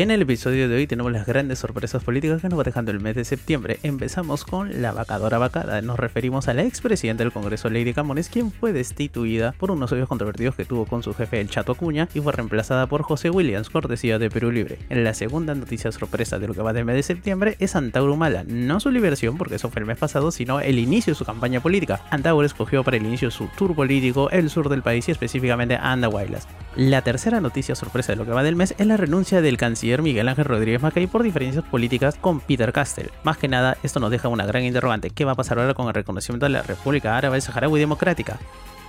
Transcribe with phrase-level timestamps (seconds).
[0.00, 3.00] En el episodio de hoy tenemos las grandes sorpresas políticas que nos va dejando el
[3.00, 3.78] mes de septiembre.
[3.82, 5.82] Empezamos con la vacadora vacada.
[5.82, 10.08] Nos referimos a la expresidenta del Congreso, Lady Camones, quien fue destituida por unos odios
[10.08, 13.68] controvertidos que tuvo con su jefe, el Chato Acuña, y fue reemplazada por José Williams,
[13.68, 14.78] cortesía de Perú Libre.
[14.88, 18.14] En la segunda noticia sorpresa de lo que va del mes de septiembre es Antauro
[18.14, 18.42] Humala.
[18.44, 21.60] No su liberación, porque eso fue el mes pasado, sino el inicio de su campaña
[21.60, 22.00] política.
[22.08, 26.48] Antauro escogió para el inicio su tour político el sur del país y específicamente Andahuaylas.
[26.74, 29.89] La tercera noticia sorpresa de lo que va del mes es la renuncia del canciller
[29.98, 33.10] Miguel Ángel Rodríguez Macay por diferencias políticas con Peter Castell.
[33.24, 35.10] Más que nada, esto nos deja una gran interrogante.
[35.10, 38.38] ¿Qué va a pasar ahora con el reconocimiento de la República Árabe Saharaui Democrática?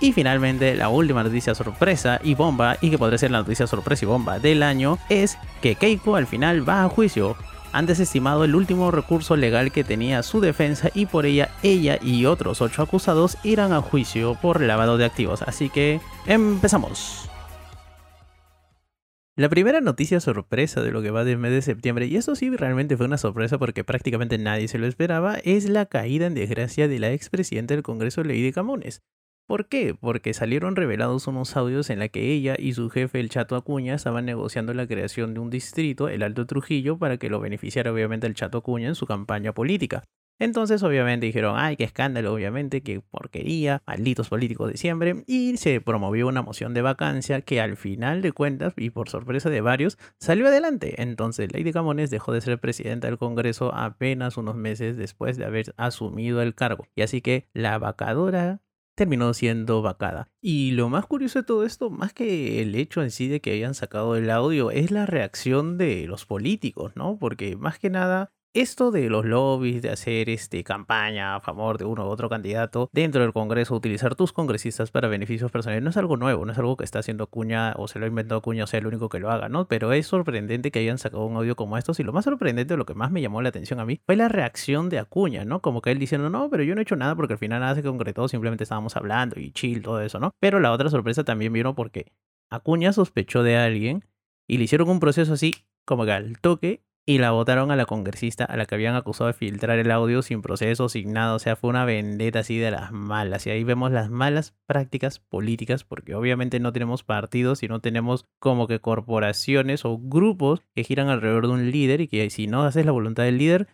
[0.00, 4.04] Y finalmente, la última noticia sorpresa y bomba, y que podría ser la noticia sorpresa
[4.04, 7.36] y bomba del año, es que Keiko al final va a juicio.
[7.72, 12.26] Han desestimado el último recurso legal que tenía su defensa y por ella ella y
[12.26, 15.42] otros ocho acusados irán a juicio por lavado de activos.
[15.42, 17.31] Así que empezamos.
[19.34, 22.54] La primera noticia sorpresa de lo que va del mes de septiembre, y eso sí
[22.54, 26.86] realmente fue una sorpresa porque prácticamente nadie se lo esperaba, es la caída en desgracia
[26.86, 29.00] de la expresidenta del Congreso, Lady Camones.
[29.46, 29.94] ¿Por qué?
[29.98, 33.94] Porque salieron revelados unos audios en la que ella y su jefe, el Chato Acuña,
[33.94, 38.26] estaban negociando la creación de un distrito, el Alto Trujillo, para que lo beneficiara obviamente
[38.26, 40.04] el Chato Acuña en su campaña política.
[40.42, 45.80] Entonces obviamente dijeron, ay, qué escándalo, obviamente, qué porquería, malditos políticos de siempre, y se
[45.80, 49.98] promovió una moción de vacancia que al final de cuentas, y por sorpresa de varios,
[50.18, 51.00] salió adelante.
[51.00, 55.74] Entonces Lady Camones dejó de ser presidenta del Congreso apenas unos meses después de haber
[55.76, 56.88] asumido el cargo.
[56.96, 58.62] Y así que la vacadora
[58.96, 60.28] terminó siendo vacada.
[60.40, 63.52] Y lo más curioso de todo esto, más que el hecho en sí de que
[63.52, 67.16] hayan sacado el audio, es la reacción de los políticos, ¿no?
[67.16, 71.84] Porque más que nada esto de los lobbies, de hacer este, campaña a favor de
[71.84, 75.96] uno u otro candidato dentro del Congreso, utilizar tus congresistas para beneficios personales, no es
[75.96, 78.64] algo nuevo, no es algo que está haciendo Cuña o se lo ha inventado Cuña
[78.64, 79.68] o sea el único que lo haga, ¿no?
[79.68, 82.84] Pero es sorprendente que hayan sacado un audio como estos y lo más sorprendente, lo
[82.84, 85.62] que más me llamó la atención a mí, fue la reacción de Acuña, ¿no?
[85.62, 87.74] Como que él diciendo, no, pero yo no he hecho nada porque al final nada
[87.74, 90.32] se concretó, simplemente estábamos hablando y chill, todo eso, ¿no?
[90.40, 92.12] Pero la otra sorpresa también vino porque
[92.50, 94.04] Acuña sospechó de alguien
[94.46, 97.84] y le hicieron un proceso así como que al toque y la votaron a la
[97.84, 101.34] congresista a la que habían acusado de filtrar el audio sin proceso, sin nada.
[101.34, 103.46] O sea, fue una vendetta así de las malas.
[103.46, 108.26] Y ahí vemos las malas prácticas políticas, porque obviamente no tenemos partidos y no tenemos
[108.38, 112.62] como que corporaciones o grupos que giran alrededor de un líder y que si no
[112.62, 113.68] haces la voluntad del líder,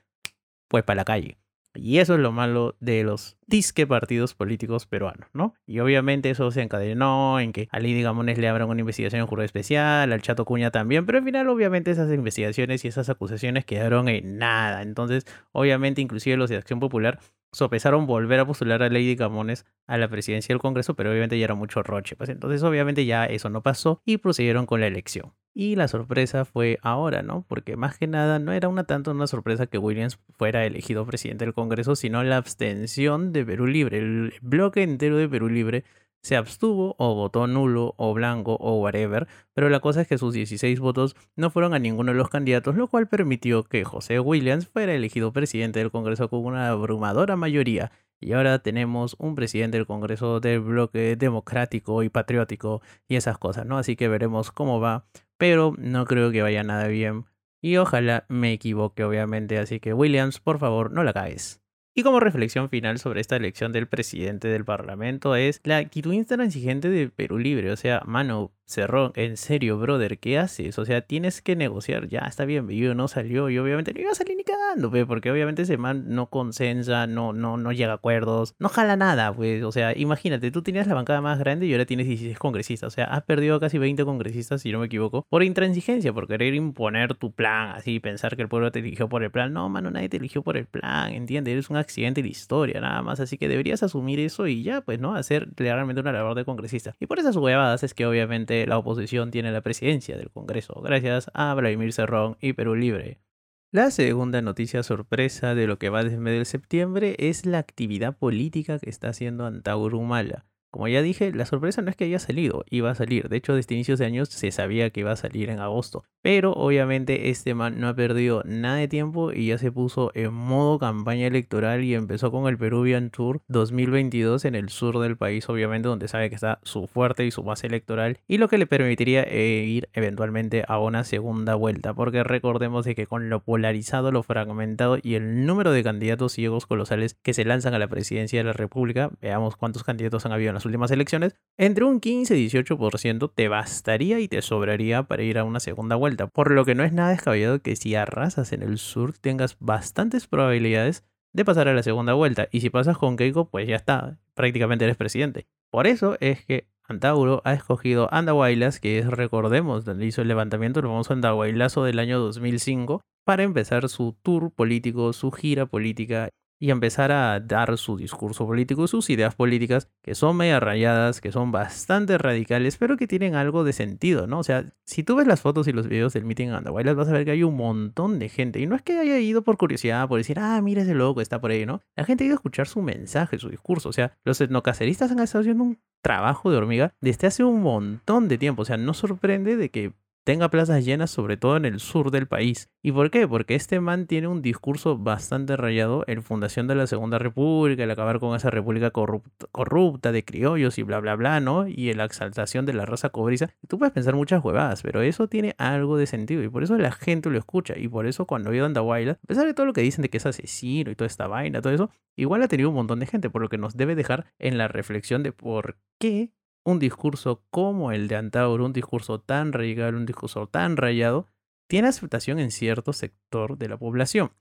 [0.68, 1.38] pues para la calle.
[1.82, 5.54] Y eso es lo malo de los disque partidos políticos peruanos, ¿no?
[5.66, 9.26] Y obviamente eso se encadenó en que a Lady Gamones le abran una investigación en
[9.26, 13.64] jurado especial, al Chato Cuña también, pero al final obviamente esas investigaciones y esas acusaciones
[13.64, 14.82] quedaron en nada.
[14.82, 17.20] Entonces, obviamente inclusive los de Acción Popular
[17.52, 21.44] sopesaron volver a postular a Lady Gamones a la presidencia del Congreso, pero obviamente ya
[21.44, 22.16] era mucho roche.
[22.16, 25.32] Pues entonces obviamente ya eso no pasó y procedieron con la elección.
[25.54, 27.44] Y la sorpresa fue ahora, ¿no?
[27.48, 31.44] Porque más que nada no era una tanto una sorpresa que Williams fuera elegido presidente
[31.44, 33.98] del Congreso, sino la abstención de Perú Libre.
[33.98, 35.84] El bloque entero de Perú Libre
[36.22, 40.34] se abstuvo o votó nulo o blanco o whatever, pero la cosa es que sus
[40.34, 44.66] 16 votos no fueron a ninguno de los candidatos, lo cual permitió que José Williams
[44.66, 47.92] fuera elegido presidente del Congreso con una abrumadora mayoría.
[48.20, 53.64] Y ahora tenemos un presidente del Congreso del bloque democrático y patriótico y esas cosas,
[53.64, 53.78] ¿no?
[53.78, 57.26] Así que veremos cómo va, pero no creo que vaya nada bien.
[57.60, 59.58] Y ojalá me equivoque, obviamente.
[59.58, 61.60] Así que Williams, por favor, no la caes.
[61.98, 66.88] Y como reflexión final sobre esta elección del presidente del Parlamento es la actitud intransigente
[66.88, 67.72] de Perú Libre.
[67.72, 70.78] O sea, mano, Cerrón, en serio, brother, ¿qué haces?
[70.78, 72.06] O sea, tienes que negociar.
[72.08, 75.06] Ya está bien, Bello no salió y obviamente no iba a salir ni cagando, pues,
[75.06, 79.34] porque obviamente ese man no consensa, no, no, no llega a acuerdos, no jala nada,
[79.34, 79.62] pues.
[79.62, 82.88] O sea, imagínate, tú tenías la bancada más grande y ahora tienes 16 congresistas.
[82.88, 86.52] O sea, has perdido casi 20 congresistas, si no me equivoco, por intransigencia, por querer
[86.52, 89.54] imponer tu plan, así, pensar que el pueblo te eligió por el plan.
[89.54, 91.52] No, mano, nadie te eligió por el plan, ¿entiendes?
[91.52, 93.18] Eres un accidente de historia, nada más.
[93.18, 95.14] Así que deberías asumir eso y ya, pues, ¿no?
[95.14, 96.94] Hacer realmente una labor de congresista.
[97.00, 101.30] Y por esas huevadas es que obviamente la oposición tiene la presidencia del Congreso, gracias
[101.34, 103.20] a Vladimir Cerrón y Perú Libre.
[103.70, 108.16] La segunda noticia sorpresa de lo que va desde medio de septiembre es la actividad
[108.16, 110.46] política que está haciendo Antauro Humala.
[110.70, 113.28] Como ya dije, la sorpresa no es que haya salido, iba a salir.
[113.28, 116.04] De hecho, desde inicios de años se sabía que iba a salir en agosto.
[116.20, 120.34] Pero obviamente este man no ha perdido nada de tiempo y ya se puso en
[120.34, 125.48] modo campaña electoral y empezó con el Peruvian Tour 2022 en el sur del país,
[125.48, 128.66] obviamente donde sabe que está su fuerte y su base electoral y lo que le
[128.66, 131.94] permitiría eh, ir eventualmente a una segunda vuelta.
[131.94, 136.66] Porque recordemos de que con lo polarizado, lo fragmentado y el número de candidatos ciegos
[136.66, 140.50] colosales que se lanzan a la presidencia de la República, veamos cuántos candidatos han habido
[140.50, 145.22] en las últimas elecciones, entre un 15 y 18% te bastaría y te sobraría para
[145.22, 146.26] ir a una segunda vuelta.
[146.26, 150.26] Por lo que no es nada descabellado que si arrasas en el sur tengas bastantes
[150.26, 152.48] probabilidades de pasar a la segunda vuelta.
[152.50, 155.46] Y si pasas con Keiko, pues ya está, prácticamente eres presidente.
[155.70, 160.80] Por eso es que Antauro ha escogido Andahuaylas, que es, recordemos, donde hizo el levantamiento,
[160.80, 166.70] el famoso Andahuaylazo del año 2005, para empezar su tour político, su gira política y
[166.70, 171.52] empezar a dar su discurso político, sus ideas políticas, que son media rayadas, que son
[171.52, 174.40] bastante radicales, pero que tienen algo de sentido, ¿no?
[174.40, 177.08] O sea, si tú ves las fotos y los videos del meeting en Andahuaylas, vas
[177.08, 178.60] a ver que hay un montón de gente.
[178.60, 181.40] Y no es que haya ido por curiosidad, por decir, ah, mira ese loco, está
[181.40, 181.80] por ahí, ¿no?
[181.96, 183.88] La gente ha ido a escuchar su mensaje, su discurso.
[183.88, 188.28] O sea, los etnocaceristas han estado haciendo un trabajo de hormiga desde hace un montón
[188.28, 188.62] de tiempo.
[188.62, 189.92] O sea, no sorprende de que
[190.28, 192.68] tenga plazas llenas, sobre todo en el sur del país.
[192.82, 193.26] ¿Y por qué?
[193.26, 197.90] Porque este man tiene un discurso bastante rayado en fundación de la Segunda República, el
[197.90, 201.66] acabar con esa república corrupta, de criollos y bla, bla, bla, ¿no?
[201.66, 203.48] Y la exaltación de la raza cobriza.
[203.68, 206.92] Tú puedes pensar muchas huevadas, pero eso tiene algo de sentido y por eso la
[206.92, 207.78] gente lo escucha.
[207.78, 210.18] Y por eso cuando vio Andahuayla, a pesar de todo lo que dicen de que
[210.18, 213.30] es asesino y toda esta vaina, todo eso, igual ha tenido un montón de gente,
[213.30, 216.32] por lo que nos debe dejar en la reflexión de por qué
[216.64, 221.26] un discurso como el de Antauro, un discurso tan radical, un discurso tan rayado,
[221.66, 224.32] tiene aceptación en cierto sector de la población.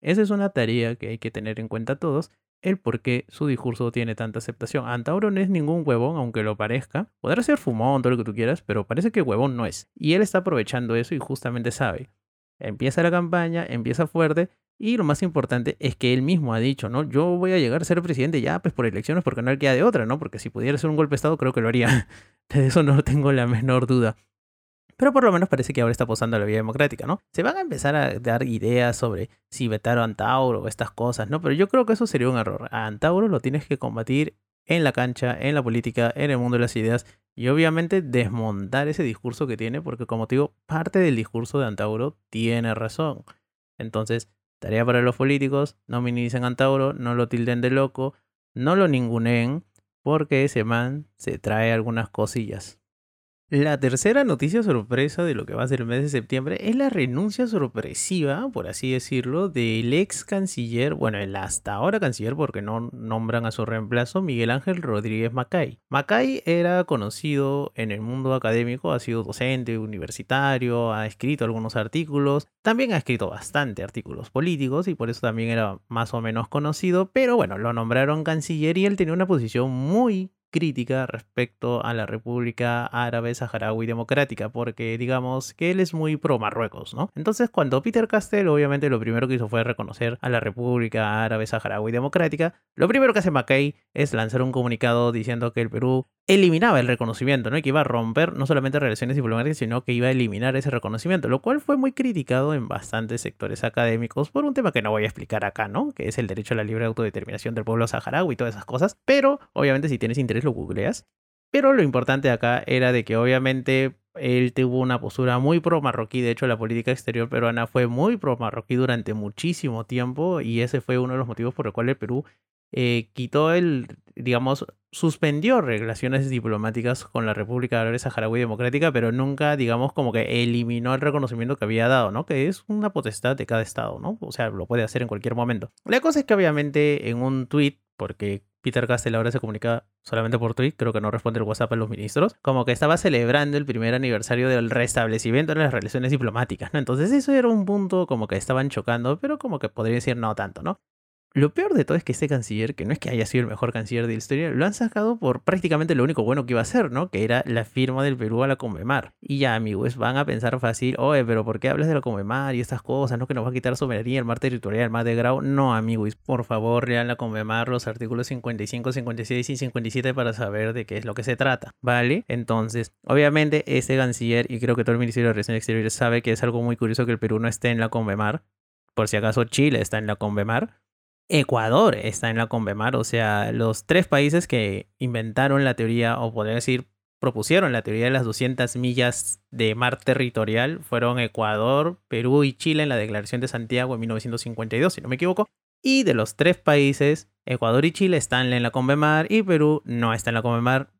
[0.00, 2.30] Esa es una tarea que hay que tener en cuenta todos,
[2.64, 4.86] el por qué su discurso tiene tanta aceptación.
[4.86, 7.10] Antauro no es ningún huevón, aunque lo parezca.
[7.20, 9.90] Podrá ser fumón, todo lo que tú quieras, pero parece que huevón no es.
[9.94, 12.10] Y él está aprovechando eso y justamente sabe.
[12.58, 14.48] Empieza la campaña, empieza fuerte
[14.78, 17.08] y lo más importante es que él mismo ha dicho, ¿no?
[17.08, 19.74] Yo voy a llegar a ser presidente ya, pues por elecciones, porque no le queda
[19.74, 20.18] de otra, ¿no?
[20.18, 22.08] Porque si pudiera ser un golpe de Estado, creo que lo haría.
[22.48, 24.16] De eso no tengo la menor duda.
[24.96, 27.20] Pero por lo menos parece que ahora está posando la vía democrática, ¿no?
[27.32, 31.30] Se van a empezar a dar ideas sobre si vetar a Antauro o estas cosas,
[31.30, 31.40] ¿no?
[31.40, 32.68] Pero yo creo que eso sería un error.
[32.70, 34.36] A Antauro lo tienes que combatir
[34.66, 38.88] en la cancha, en la política, en el mundo de las ideas y obviamente desmontar
[38.88, 43.24] ese discurso que tiene, porque como te digo, parte del discurso de Antauro tiene razón.
[43.78, 44.28] Entonces,
[44.64, 48.14] Tarea para los políticos, no minimicen a Antauro, no lo tilden de loco,
[48.54, 49.62] no lo ninguneen,
[50.02, 52.80] porque ese man se trae algunas cosillas.
[53.50, 56.74] La tercera noticia sorpresa de lo que va a ser el mes de septiembre es
[56.74, 62.62] la renuncia sorpresiva, por así decirlo, del ex canciller, bueno, el hasta ahora canciller porque
[62.62, 65.78] no nombran a su reemplazo, Miguel Ángel Rodríguez Macay.
[65.90, 72.48] Macay era conocido en el mundo académico, ha sido docente universitario, ha escrito algunos artículos,
[72.62, 77.12] también ha escrito bastante artículos políticos y por eso también era más o menos conocido,
[77.12, 82.06] pero bueno, lo nombraron canciller y él tenía una posición muy crítica respecto a la
[82.06, 87.10] República Árabe Saharaui Democrática, porque digamos que él es muy pro Marruecos, ¿no?
[87.16, 91.48] Entonces, cuando Peter Castell, obviamente, lo primero que hizo fue reconocer a la República Árabe
[91.48, 96.06] Saharaui Democrática, lo primero que hace McKay es lanzar un comunicado diciendo que el Perú
[96.26, 97.58] eliminaba el reconocimiento, ¿no?
[97.58, 100.70] Y que iba a romper no solamente relaciones diplomáticas, sino que iba a eliminar ese
[100.70, 104.90] reconocimiento, lo cual fue muy criticado en bastantes sectores académicos por un tema que no
[104.90, 105.92] voy a explicar acá, ¿no?
[105.92, 108.96] Que es el derecho a la libre autodeterminación del pueblo saharaui y todas esas cosas.
[109.04, 111.06] Pero, obviamente, si tienes interés, lo googleas.
[111.50, 116.20] Pero lo importante acá era de que, obviamente, él tuvo una postura muy pro marroquí.
[116.20, 120.80] De hecho, la política exterior peruana fue muy pro marroquí durante muchísimo tiempo y ese
[120.80, 122.24] fue uno de los motivos por el cual el Perú
[122.76, 129.56] eh, quitó el, digamos, suspendió relaciones diplomáticas con la República Árabe Saharaui Democrática, pero nunca,
[129.56, 132.26] digamos, como que eliminó el reconocimiento que había dado, ¿no?
[132.26, 134.18] Que es una potestad de cada estado, ¿no?
[134.20, 135.70] O sea, lo puede hacer en cualquier momento.
[135.84, 140.38] La cosa es que obviamente en un tweet, porque Peter Castell ahora se comunica solamente
[140.38, 143.56] por tweet, creo que no responde el WhatsApp a los ministros, como que estaba celebrando
[143.56, 146.80] el primer aniversario del restablecimiento de las relaciones diplomáticas, ¿no?
[146.80, 150.34] Entonces eso era un punto como que estaban chocando, pero como que podría decir no
[150.34, 150.80] tanto, ¿no?
[151.36, 153.48] Lo peor de todo es que este canciller, que no es que haya sido el
[153.48, 156.60] mejor canciller de la historia, lo han sacado por prácticamente lo único bueno que iba
[156.60, 157.10] a hacer, ¿no?
[157.10, 159.14] Que era la firma del Perú a la Comemar.
[159.20, 162.54] Y ya, amigos, van a pensar fácil, oye, pero ¿por qué hablas de la Comemar
[162.54, 163.26] y estas cosas, no?
[163.26, 165.42] Que nos va a quitar soberanía, el mar territorial, el mar de Grau.
[165.42, 170.72] No, amigos, por favor, lean la Comemar los artículos 55, 56 y 57 para saber
[170.72, 172.24] de qué es lo que se trata, ¿vale?
[172.28, 176.30] Entonces, obviamente, este canciller, y creo que todo el Ministerio de Relaciones Exteriores sabe que
[176.30, 178.44] es algo muy curioso que el Perú no esté en la Comemar.
[178.94, 180.83] Por si acaso Chile está en la Convemar
[181.36, 186.32] Ecuador está en la Convemar, o sea, los tres países que inventaron la teoría, o
[186.32, 186.86] podría decir,
[187.18, 192.84] propusieron la teoría de las 200 millas de mar territorial fueron Ecuador, Perú y Chile
[192.84, 195.48] en la Declaración de Santiago en 1952, si no me equivoco.
[195.82, 200.14] Y de los tres países, Ecuador y Chile están en la Convemar y Perú no
[200.14, 200.92] está en la Convemar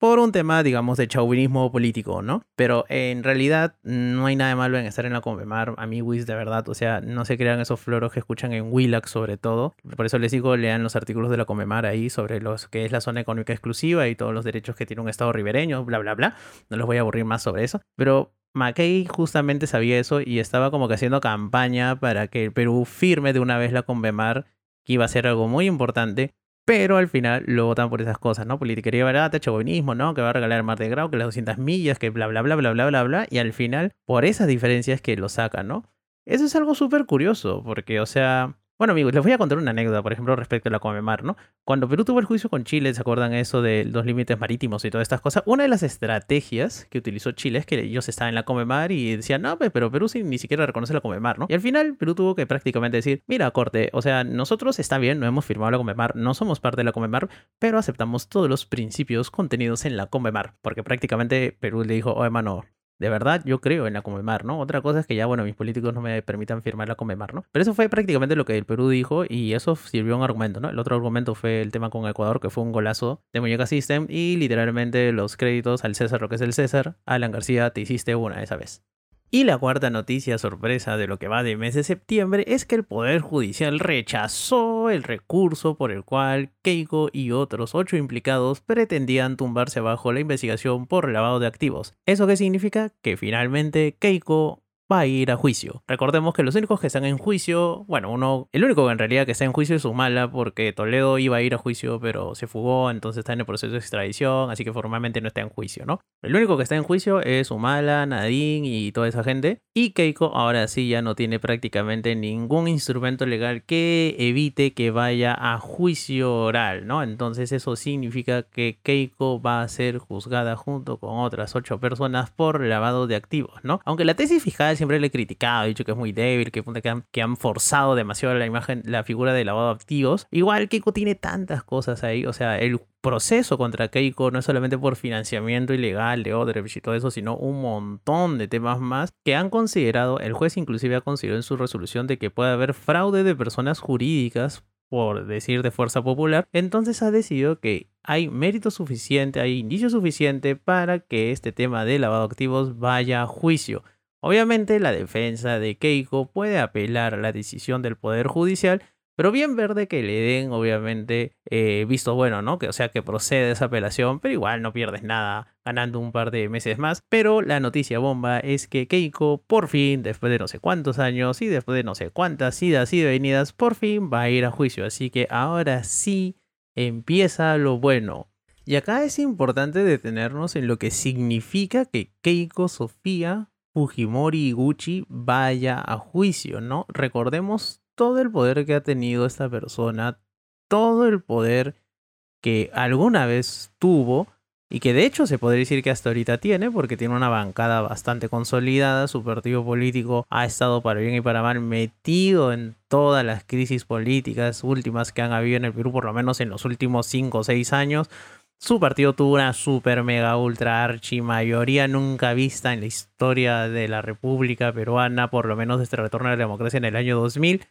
[0.00, 2.42] por un tema, digamos, de chauvinismo político, ¿no?
[2.56, 6.34] Pero en realidad no hay nada de malo en estar en la Convemar, amiguis, de
[6.34, 6.66] verdad.
[6.70, 9.74] O sea, no se crean esos floros que escuchan en Willax sobre todo.
[9.96, 12.92] Por eso les digo, lean los artículos de la Convemar ahí sobre los que es
[12.92, 16.14] la zona económica exclusiva y todos los derechos que tiene un Estado ribereño, bla, bla,
[16.14, 16.34] bla.
[16.70, 17.82] No los voy a aburrir más sobre eso.
[17.94, 22.86] Pero McKay justamente sabía eso y estaba como que haciendo campaña para que el Perú
[22.86, 24.46] firme de una vez la Convemar,
[24.82, 26.32] que iba a ser algo muy importante
[26.70, 28.56] pero al final lo votan por esas cosas, ¿no?
[28.60, 30.14] Politiquería barata, chauvinismo, ¿no?
[30.14, 32.54] Que va a regalar Mar de Grau, que las 200 millas, que bla, bla, bla,
[32.54, 33.26] bla, bla, bla, bla.
[33.28, 35.82] Y al final, por esas diferencias que lo sacan, ¿no?
[36.26, 39.72] Eso es algo súper curioso, porque, o sea, bueno, amigos, les voy a contar una
[39.72, 41.36] anécdota, por ejemplo, respecto a la Comemar, ¿no?
[41.66, 44.90] Cuando Perú tuvo el juicio con Chile, ¿se acuerdan eso de los límites marítimos y
[44.90, 45.42] todas estas cosas?
[45.44, 49.16] Una de las estrategias que utilizó Chile es que ellos estaban en la Comemar y
[49.16, 51.44] decían, no, pero Perú ni siquiera reconoce la Comemar, ¿no?
[51.50, 55.20] Y al final Perú tuvo que prácticamente decir, mira, corte, o sea, nosotros está bien,
[55.20, 58.64] no hemos firmado la Comemar, no somos parte de la Comemar, pero aceptamos todos los
[58.64, 62.64] principios contenidos en la Comemar, porque prácticamente Perú le dijo, oh, hermano,
[63.00, 64.60] de verdad, yo creo en la Comemar, ¿no?
[64.60, 67.44] Otra cosa es que ya, bueno, mis políticos no me permitan firmar la Comemar, ¿no?
[67.50, 70.68] Pero eso fue prácticamente lo que el Perú dijo y eso sirvió un argumento, ¿no?
[70.68, 74.06] El otro argumento fue el tema con Ecuador, que fue un golazo de Muñeca System
[74.10, 76.98] y literalmente los créditos al César, lo que es el César.
[77.06, 78.84] Alan García, te hiciste una esa vez.
[79.32, 82.74] Y la cuarta noticia sorpresa de lo que va de mes de septiembre es que
[82.74, 89.36] el Poder Judicial rechazó el recurso por el cual Keiko y otros ocho implicados pretendían
[89.36, 91.94] tumbarse bajo la investigación por lavado de activos.
[92.06, 92.92] ¿Eso qué significa?
[93.02, 95.82] Que finalmente Keiko va a ir a juicio.
[95.86, 99.32] Recordemos que los únicos que están en juicio, bueno, uno, el único en realidad que
[99.32, 102.90] está en juicio es Humala, porque Toledo iba a ir a juicio, pero se fugó,
[102.90, 106.00] entonces está en el proceso de extradición, así que formalmente no está en juicio, ¿no?
[106.22, 109.60] El único que está en juicio es Humala, Nadine y toda esa gente.
[109.74, 115.36] Y Keiko ahora sí ya no tiene prácticamente ningún instrumento legal que evite que vaya
[115.38, 117.02] a juicio oral, ¿no?
[117.02, 122.60] Entonces eso significa que Keiko va a ser juzgada junto con otras ocho personas por
[122.60, 123.80] lavado de activos, ¿no?
[123.84, 127.20] Aunque la tesis fiscal siempre le he criticado, he dicho que es muy débil, que,
[127.20, 130.26] han, forzado demasiado la imagen, la figura de lavado activos.
[130.30, 134.78] Igual Keiko tiene tantas cosas ahí, o sea, el proceso contra Keiko no es solamente
[134.78, 139.34] por financiamiento ilegal de Odebrecht y todo eso, sino un montón de temas más que
[139.34, 143.22] han considerado, el juez inclusive ha considerado en su resolución de que puede haber fraude
[143.22, 149.40] de personas jurídicas por decir de fuerza popular, entonces ha decidido que hay mérito suficiente,
[149.40, 153.84] hay indicio suficiente para que este tema de lavado activos vaya a juicio.
[154.20, 158.82] Obviamente la defensa de Keiko puede apelar a la decisión del Poder Judicial,
[159.16, 162.58] pero bien verde que le den, obviamente, eh, visto bueno, ¿no?
[162.58, 166.30] Que, o sea, que procede esa apelación, pero igual no pierdes nada ganando un par
[166.30, 167.02] de meses más.
[167.10, 171.42] Pero la noticia bomba es que Keiko, por fin, después de no sé cuántos años
[171.42, 174.50] y después de no sé cuántas idas y venidas, por fin va a ir a
[174.50, 174.86] juicio.
[174.86, 176.38] Así que ahora sí
[176.74, 178.30] empieza lo bueno.
[178.64, 185.82] Y acá es importante detenernos en lo que significa que Keiko Sofía Fujimori Gucci vaya
[185.84, 186.86] a juicio, ¿no?
[186.88, 190.18] Recordemos todo el poder que ha tenido esta persona,
[190.68, 191.76] todo el poder
[192.40, 194.26] que alguna vez tuvo
[194.72, 197.80] y que de hecho se podría decir que hasta ahorita tiene porque tiene una bancada
[197.82, 203.24] bastante consolidada, su partido político ha estado para bien y para mal metido en todas
[203.24, 206.64] las crisis políticas últimas que han habido en el Perú, por lo menos en los
[206.64, 208.08] últimos 5 o 6 años.
[208.62, 213.88] Su partido tuvo una super mega ultra archi mayoría nunca vista en la historia de
[213.88, 217.18] la República Peruana, por lo menos desde el retorno a la democracia en el año
[217.18, 217.64] 2000.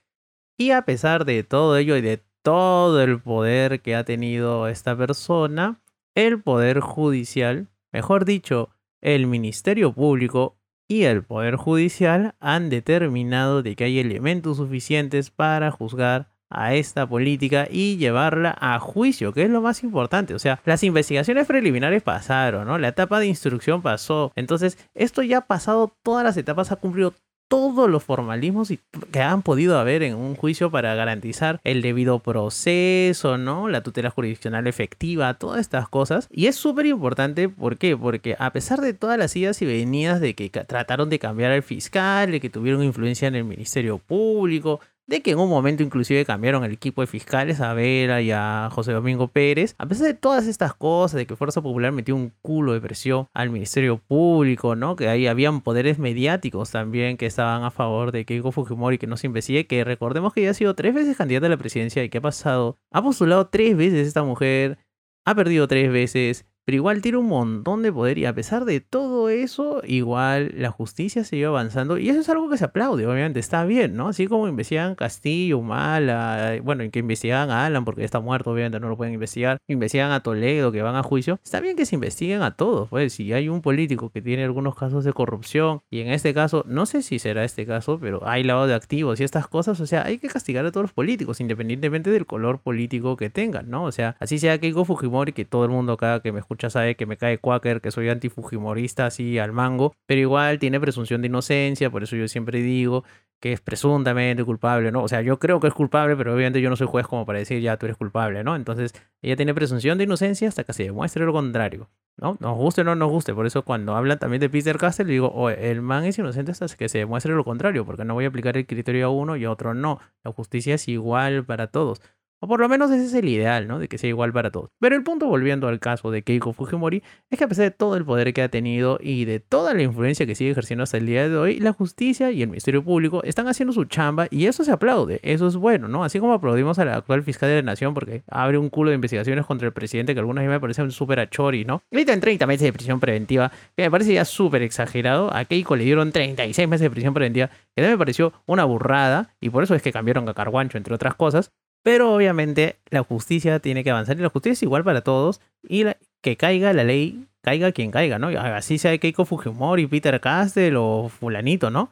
[0.58, 4.98] Y a pesar de todo ello y de todo el poder que ha tenido esta
[4.98, 5.80] persona,
[6.16, 8.70] el Poder Judicial, mejor dicho,
[9.00, 15.70] el Ministerio Público y el Poder Judicial han determinado de que hay elementos suficientes para
[15.70, 20.34] juzgar a esta política y llevarla a juicio, que es lo más importante.
[20.34, 22.78] O sea, las investigaciones preliminares pasaron, ¿no?
[22.78, 24.32] La etapa de instrucción pasó.
[24.36, 27.14] Entonces, esto ya ha pasado todas las etapas, ha cumplido
[27.50, 28.72] todos los formalismos
[29.12, 33.68] que han podido haber en un juicio para garantizar el debido proceso, ¿no?
[33.68, 36.28] La tutela jurisdiccional efectiva, todas estas cosas.
[36.32, 37.98] Y es súper importante, ¿por qué?
[37.98, 41.64] Porque a pesar de todas las idas y venidas de que trataron de cambiar al
[41.64, 44.80] fiscal, de que tuvieron influencia en el Ministerio Público,
[45.10, 48.70] de que en un momento inclusive cambiaron el equipo de fiscales a Vera y a
[48.72, 49.74] José Domingo Pérez.
[49.80, 53.28] A pesar de todas estas cosas, de que Fuerza Popular metió un culo de presión
[53.34, 54.96] al Ministerio Público, ¿no?
[54.96, 59.18] Que ahí habían poderes mediáticos también que estaban a favor de Keiko Fujimori que no
[59.18, 62.10] se investigue, que recordemos que ya ha sido tres veces candidata a la presidencia y
[62.10, 64.78] que ha pasado, ha postulado tres veces esta mujer,
[65.26, 68.80] ha perdido tres veces, pero igual tiene un montón de poder y a pesar de
[68.80, 73.40] todo eso, igual la justicia sigue avanzando y eso es algo que se aplaude, obviamente,
[73.40, 74.10] está bien, ¿no?
[74.10, 78.80] Así como investigan Castillo, Mala, bueno, en que investigan a Alan porque está muerto, obviamente
[78.80, 81.96] no lo pueden investigar, investigan a Toledo que van a juicio, está bien que se
[81.96, 86.02] investiguen a todos, pues si hay un político que tiene algunos casos de corrupción y
[86.02, 89.24] en este caso, no sé si será este caso, pero hay lavado de activos y
[89.24, 93.18] estas cosas, o sea, hay que castigar a todos los políticos independientemente del color político
[93.18, 93.86] que tengan, ¿no?
[93.86, 96.70] O sea, así sea Keiko Fujimori, que todo el mundo acá que me escucha ya
[96.70, 101.22] sabe que me cae Quaker, que soy antifujimorista así al mango, pero igual tiene presunción
[101.22, 103.04] de inocencia, por eso yo siempre digo
[103.40, 105.04] que es presuntamente culpable, ¿no?
[105.04, 107.40] O sea, yo creo que es culpable, pero obviamente yo no soy juez como para
[107.40, 108.56] decir ya tú eres culpable, ¿no?
[108.56, 112.38] Entonces, ella tiene presunción de inocencia hasta que se demuestre lo contrario, ¿no?
[112.42, 115.32] Nos guste o no nos guste, por eso cuando hablan también de Peter Castle, digo,
[115.34, 118.28] oh, el man es inocente hasta que se demuestre lo contrario, porque no voy a
[118.28, 120.00] aplicar el criterio a uno y a otro no.
[120.24, 122.02] La justicia es igual para todos.
[122.40, 123.80] O por lo menos ese es el ideal, ¿no?
[123.80, 124.70] De que sea igual para todos.
[124.80, 127.96] Pero el punto, volviendo al caso de Keiko Fujimori, es que a pesar de todo
[127.96, 131.06] el poder que ha tenido y de toda la influencia que sigue ejerciendo hasta el
[131.06, 134.64] día de hoy, la justicia y el Ministerio Público están haciendo su chamba y eso
[134.64, 136.04] se aplaude, eso es bueno, ¿no?
[136.04, 138.96] Así como aplaudimos a la actual fiscal de la Nación porque abre un culo de
[138.96, 141.82] investigaciones contra el presidente que algunas me parecen súper achori, ¿no?
[141.92, 145.34] Le en 30 meses de prisión preventiva, que me parece ya súper exagerado.
[145.34, 149.50] A Keiko le dieron 36 meses de prisión preventiva, que me pareció una burrada y
[149.50, 151.52] por eso es que cambiaron a Carguancho, entre otras cosas.
[151.84, 155.86] Pero obviamente la justicia tiene que avanzar y la justicia es igual para todos y
[156.22, 158.28] que caiga la ley, caiga quien caiga, ¿no?
[158.28, 161.92] Así sea Keiko Fujimori, Peter Castell o fulanito, ¿no?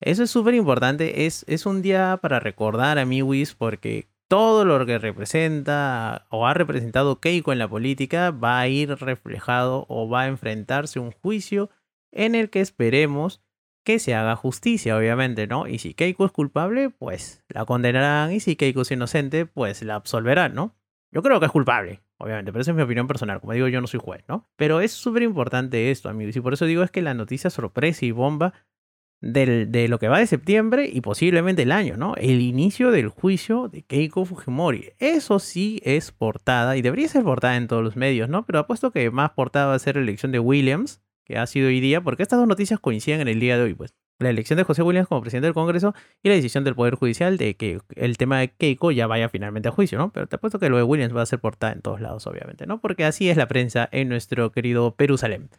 [0.00, 4.84] Eso es súper importante, es, es un día para recordar a Miwis porque todo lo
[4.84, 10.22] que representa o ha representado Keiko en la política va a ir reflejado o va
[10.22, 11.70] a enfrentarse un juicio
[12.12, 13.40] en el que esperemos
[13.86, 15.68] que se haga justicia, obviamente, ¿no?
[15.68, 18.32] Y si Keiko es culpable, pues la condenarán.
[18.32, 20.74] Y si Keiko es inocente, pues la absolverán, ¿no?
[21.12, 23.40] Yo creo que es culpable, obviamente, pero esa es mi opinión personal.
[23.40, 24.50] Como digo, yo no soy juez, ¿no?
[24.56, 26.34] Pero es súper importante esto, amigos.
[26.34, 28.54] Y por eso digo es que la noticia sorpresa y bomba
[29.20, 32.16] de lo que va de septiembre y posiblemente el año, ¿no?
[32.16, 34.94] El inicio del juicio de Keiko Fujimori.
[34.98, 38.44] Eso sí es portada y debería ser portada en todos los medios, ¿no?
[38.44, 41.68] Pero apuesto que más portada va a ser la elección de Williams, que ha sido
[41.68, 43.94] hoy día, porque estas dos noticias coinciden en el día de hoy, pues.
[44.18, 47.36] La elección de José Williams como presidente del Congreso y la decisión del Poder Judicial
[47.36, 50.10] de que el tema de Keiko ya vaya finalmente a juicio, ¿no?
[50.10, 52.66] Pero te apuesto que lo de Williams va a ser portada en todos lados, obviamente,
[52.66, 52.80] ¿no?
[52.80, 55.50] Porque así es la prensa en nuestro querido Perusalén.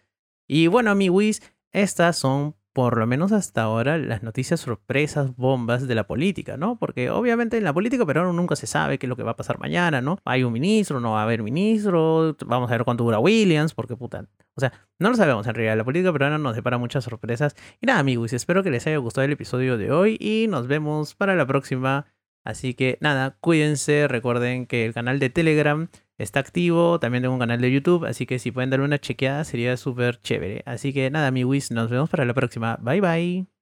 [0.47, 5.95] Y bueno, amiguis, estas son por lo menos hasta ahora, las noticias sorpresas, bombas de
[5.95, 6.77] la política, ¿no?
[6.77, 9.35] Porque obviamente en la política pero nunca se sabe qué es lo que va a
[9.35, 10.19] pasar mañana, ¿no?
[10.25, 13.95] Hay un ministro, no va a haber ministro, vamos a ver cuánto dura Williams, porque
[13.95, 14.27] puta.
[14.53, 15.75] O sea, no lo sabemos en realidad.
[15.75, 17.55] La política peruana nos depara muchas sorpresas.
[17.81, 21.15] Y nada, amigos, espero que les haya gustado el episodio de hoy y nos vemos
[21.15, 22.05] para la próxima.
[22.45, 26.99] Así que nada, cuídense, recuerden que el canal de Telegram está activo.
[26.99, 30.19] También tengo un canal de YouTube, así que si pueden darle una chequeada sería súper
[30.21, 30.63] chévere.
[30.65, 32.77] Así que nada, mi Wiz, nos vemos para la próxima.
[32.81, 33.56] Bye bye.